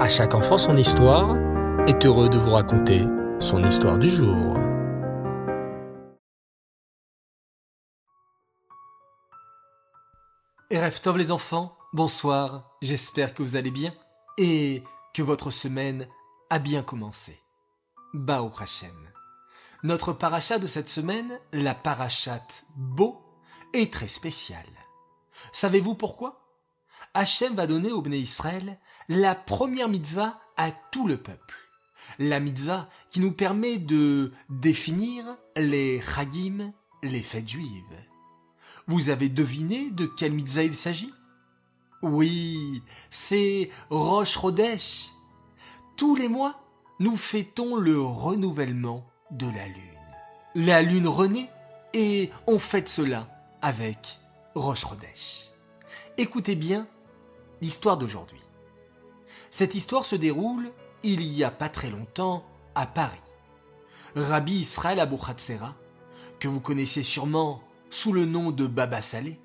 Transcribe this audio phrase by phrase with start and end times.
[0.00, 1.36] À chaque enfant son histoire
[1.86, 3.04] est heureux de vous raconter
[3.38, 4.54] son histoire du jour.
[10.70, 13.92] Rêve Tov les enfants, bonsoir, j'espère que vous allez bien
[14.38, 14.82] et
[15.12, 16.08] que votre semaine
[16.48, 17.38] a bien commencé.
[18.14, 19.10] Bao Hashem.
[19.82, 23.20] Notre paracha de cette semaine, la parachate Beau,
[23.74, 24.64] est très spéciale.
[25.52, 26.39] Savez-vous pourquoi?
[27.12, 31.56] Hachem va donner au Bné Israël la première mitzvah à tout le peuple.
[32.18, 35.24] La mitzvah qui nous permet de définir
[35.56, 38.06] les chagim, les fêtes juives.
[38.86, 41.12] Vous avez deviné de quelle mitzvah il s'agit?
[42.02, 45.08] Oui, c'est Rosh Chodesh.
[45.96, 46.62] Tous les mois,
[47.00, 49.90] nous fêtons le renouvellement de la lune.
[50.54, 51.50] La lune renaît
[51.92, 53.28] et on fête cela
[53.62, 54.18] avec
[54.54, 55.50] Chodesh.
[56.16, 56.86] Écoutez bien
[57.60, 58.40] l'histoire d'aujourd'hui.
[59.50, 60.70] Cette histoire se déroule
[61.02, 62.44] il y a pas très longtemps
[62.74, 63.20] à Paris.
[64.14, 65.74] Rabbi Israël Abou Khatsera,
[66.38, 69.38] que vous connaissez sûrement sous le nom de Baba Salé,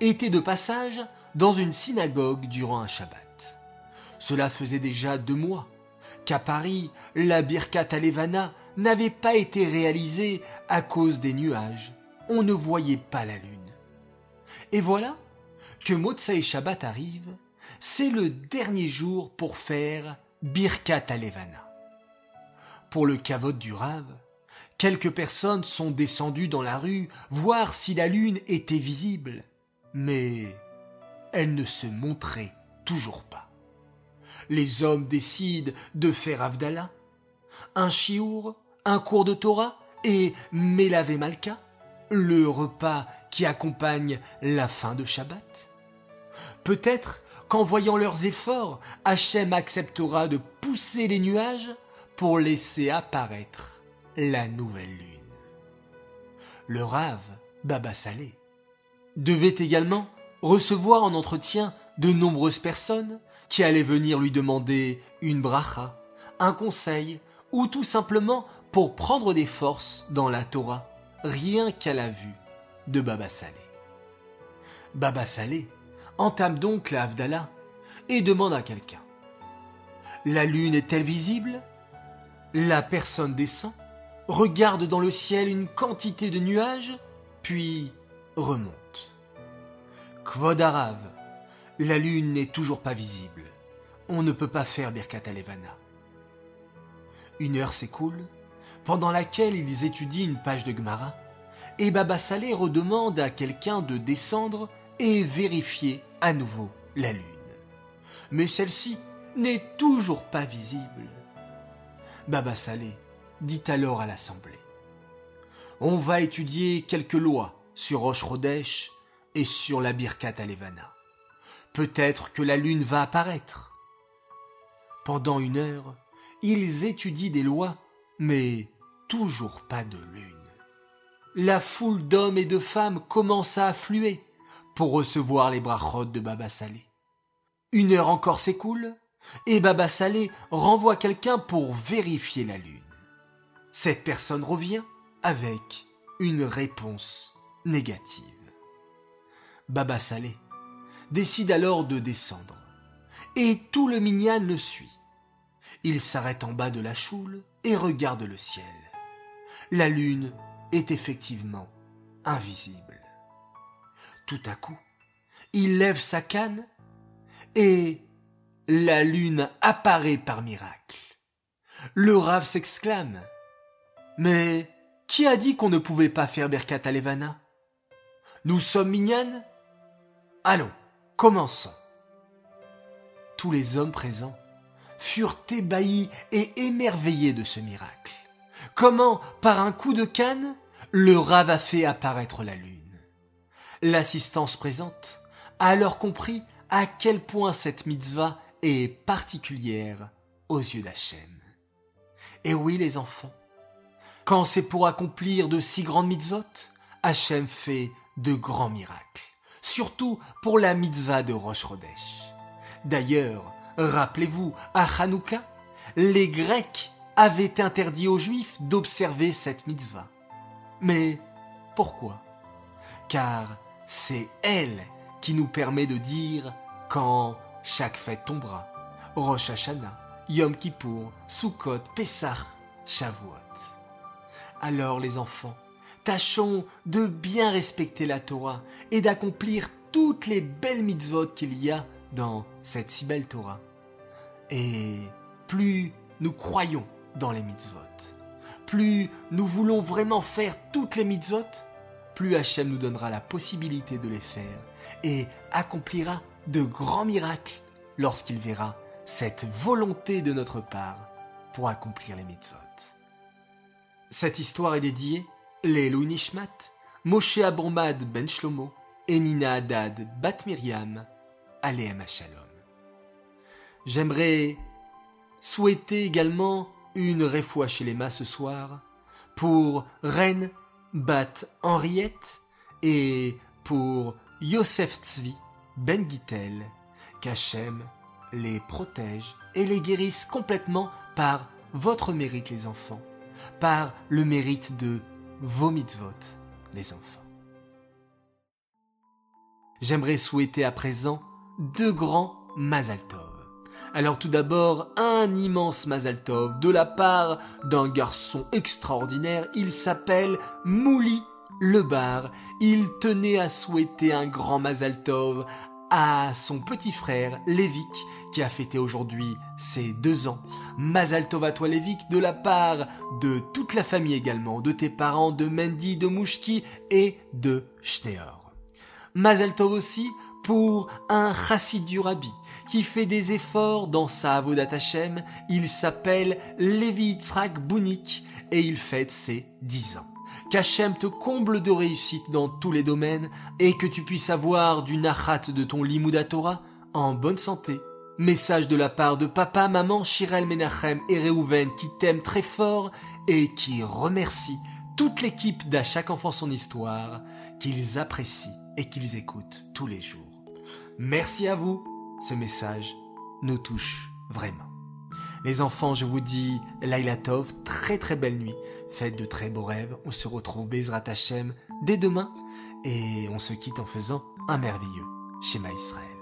[0.00, 1.00] était de passage
[1.34, 3.58] dans une synagogue durant un Shabbat.
[4.18, 5.66] Cela faisait déjà deux mois
[6.24, 11.92] qu'à Paris, la Birkat Alevana n'avait pas été réalisée à cause des nuages.
[12.28, 13.72] On ne voyait pas la lune.
[14.72, 15.16] Et voilà
[15.84, 17.34] que Motsai Shabbat arrive
[17.80, 21.68] c'est le dernier jour pour faire Birkat Alevana.
[22.90, 24.12] Pour le cavote du Rave,
[24.78, 29.44] quelques personnes sont descendues dans la rue voir si la lune était visible,
[29.92, 30.56] mais
[31.32, 33.50] elle ne se montrait toujours pas.
[34.48, 36.90] Les hommes décident de faire Avdallah,
[37.74, 41.58] un chiour, un cours de Torah et Melave Malka,
[42.10, 45.70] le repas qui accompagne la fin de Shabbat.
[46.64, 51.70] Peut-être qu'en voyant leurs efforts, Hachem acceptera de pousser les nuages
[52.16, 53.80] pour laisser apparaître
[54.16, 55.08] la nouvelle lune.
[56.66, 57.24] Le rave,
[57.64, 58.34] Baba Salé,
[59.16, 60.08] devait également
[60.42, 65.98] recevoir en entretien de nombreuses personnes qui allaient venir lui demander une bracha,
[66.38, 67.20] un conseil,
[67.50, 70.88] ou tout simplement pour prendre des forces dans la Torah,
[71.24, 72.34] rien qu'à la vue
[72.86, 73.54] de Baba Salé.
[74.94, 75.66] Baba Salé
[76.18, 77.48] entame donc la Havdalah
[78.08, 79.00] et demande à quelqu'un.
[80.24, 81.62] La lune est-elle visible?
[82.54, 83.72] La personne descend,
[84.26, 86.98] regarde dans le ciel une quantité de nuages,
[87.42, 87.92] puis
[88.36, 89.12] remonte.
[90.24, 90.98] Kvodarav,
[91.78, 93.44] la lune n'est toujours pas visible.
[94.08, 95.76] On ne peut pas faire Birkat Alevana.
[97.38, 98.24] Une heure s'écoule,
[98.84, 101.14] pendant laquelle ils étudient une page de Gemara,
[101.78, 107.24] et Baba Saleh redemande à quelqu'un de descendre et vérifier à nouveau la lune.
[108.30, 108.98] Mais celle-ci
[109.36, 111.08] n'est toujours pas visible.
[112.26, 112.92] Baba Salé
[113.40, 114.58] dit alors à l'Assemblée
[115.80, 118.90] On va étudier quelques lois sur Rosh Rodesh
[119.34, 120.92] et sur la Birkat Alevana.
[121.72, 123.76] Peut-être que la lune va apparaître.
[125.04, 125.94] Pendant une heure,
[126.42, 127.76] ils étudient des lois,
[128.18, 128.68] mais
[129.08, 130.34] toujours pas de lune.
[131.34, 134.24] La foule d'hommes et de femmes commence à affluer
[134.78, 136.86] pour recevoir les brachot de Baba Salé.
[137.72, 138.94] Une heure encore s'écoule,
[139.44, 142.78] et Baba Salé renvoie quelqu'un pour vérifier la lune.
[143.72, 144.82] Cette personne revient
[145.24, 145.88] avec
[146.20, 147.34] une réponse
[147.64, 148.22] négative.
[149.68, 150.36] Baba Salé
[151.10, 152.54] décide alors de descendre,
[153.34, 155.00] et tout le minyan le suit.
[155.82, 158.64] Il s'arrête en bas de la choule et regarde le ciel.
[159.72, 160.32] La lune
[160.70, 161.66] est effectivement
[162.24, 162.87] invisible.
[164.28, 164.76] Tout à coup,
[165.54, 166.66] il lève sa canne
[167.54, 168.02] et
[168.68, 170.98] la lune apparaît par miracle.
[171.94, 173.22] Le rave s'exclame.
[174.18, 174.70] Mais
[175.06, 176.82] qui a dit qu'on ne pouvait pas faire Berkat
[178.44, 179.42] Nous sommes mignanes
[180.44, 180.72] Allons,
[181.16, 181.74] commençons.
[183.38, 184.36] Tous les hommes présents
[184.98, 188.12] furent ébahis et émerveillés de ce miracle.
[188.74, 190.54] Comment, par un coup de canne,
[190.90, 192.87] le rave a fait apparaître la lune?
[193.82, 195.20] L'assistance présente
[195.58, 200.10] a alors compris à quel point cette mitzvah est particulière
[200.48, 201.18] aux yeux d'Hachem.
[202.44, 203.32] Et oui, les enfants,
[204.24, 206.42] quand c'est pour accomplir de si grandes mitzvot,
[207.02, 209.22] Hachem fait de grands miracles,
[209.62, 212.34] surtout pour la mitzvah de Rosh Chodesh.
[212.84, 215.42] D'ailleurs, rappelez-vous, à Hanouka,
[215.96, 220.08] les Grecs avaient interdit aux Juifs d'observer cette mitzvah.
[220.80, 221.18] Mais
[221.76, 222.20] pourquoi?
[223.08, 223.56] Car
[223.88, 224.82] c'est elle
[225.20, 226.54] qui nous permet de dire
[226.88, 228.68] quand chaque fête tombera,
[229.16, 229.98] Rosh Hashanah,
[230.28, 232.36] Yom Kippour, Sukkot, Pessah,
[232.86, 233.34] Shavuot.
[234.60, 235.56] Alors les enfants,
[236.04, 241.84] tâchons de bien respecter la Torah et d'accomplir toutes les belles mitzvot qu'il y a
[242.12, 243.58] dans cette si belle Torah.
[244.50, 244.98] Et
[245.46, 246.84] plus nous croyons
[247.16, 247.78] dans les mitzvot,
[248.66, 251.46] plus nous voulons vraiment faire toutes les mitzvot,
[252.18, 254.58] plus Hachem nous donnera la possibilité de les faire
[255.04, 257.60] et accomplira de grands miracles
[257.96, 261.12] lorsqu'il verra cette volonté de notre part
[261.54, 262.56] pour accomplir les mitzvot.
[264.10, 265.24] Cette histoire est dédiée
[265.62, 266.48] les Nishmat,
[267.04, 268.74] Moshe Abourmad ben Shlomo
[269.06, 271.06] et Nina Haddad bat Miriam,
[271.62, 272.32] Aleem Shalom.
[273.86, 274.56] J'aimerais
[275.38, 278.80] souhaiter également une réfoua chez les ce soir
[279.36, 280.50] pour Reine
[280.94, 282.40] Bat Henriette
[282.82, 285.34] et pour Yosef Tzvi
[285.76, 286.64] Ben Gittel,
[287.20, 287.82] qu'Hachem
[288.32, 293.00] les protège et les guérisse complètement par votre mérite les enfants,
[293.60, 295.00] par le mérite de
[295.40, 296.10] vos mitzvot
[296.74, 297.22] les enfants.
[299.80, 301.22] J'aimerais souhaiter à présent
[301.58, 302.98] deux grands Mazal
[303.94, 306.22] Alors tout d'abord, un immense Mazal
[306.60, 311.22] de la part d'un garçon extraordinaire, il s'appelle Mouli
[311.60, 312.30] le bar.
[312.60, 315.02] Il tenait à souhaiter un grand Mazal
[315.90, 320.38] à son petit frère Lévic qui a fêté aujourd'hui ses deux ans.
[320.76, 322.86] Mazal Tov à toi Lévic de la part
[323.22, 328.52] de toute la famille également, de tes parents, de Mendy, de Mouchki et de Schneor.
[329.14, 330.06] Mazal Tov aussi
[330.44, 332.30] pour un chassid du Rabbi
[332.68, 335.24] qui fait des efforts dans sa Avodat Hashem.
[335.48, 340.06] Il s'appelle Lévi Yitzhak Bounik et il fête ses dix ans
[340.50, 343.28] qu'Hachem te comble de réussite dans tous les domaines
[343.58, 346.62] et que tu puisses avoir du nachat de ton limouda Torah
[346.94, 347.80] en bonne santé.
[348.18, 352.90] Message de la part de papa, maman, Shirel Menachem et Reuven qui t'aiment très fort
[353.28, 354.58] et qui remercient
[354.96, 357.20] toute l'équipe d'À chaque enfant son histoire
[357.60, 360.22] qu'ils apprécient et qu'ils écoutent tous les jours.
[360.98, 361.84] Merci à vous,
[362.20, 362.96] ce message
[363.42, 364.64] nous touche vraiment.
[365.44, 368.54] Les enfants, je vous dis Lailatov, très très belle nuit.
[368.90, 369.96] Faites de très beaux rêves.
[370.04, 372.32] On se retrouve Bezrat Hashem dès demain
[372.84, 375.06] et on se quitte en faisant un merveilleux
[375.42, 376.17] schéma Israël.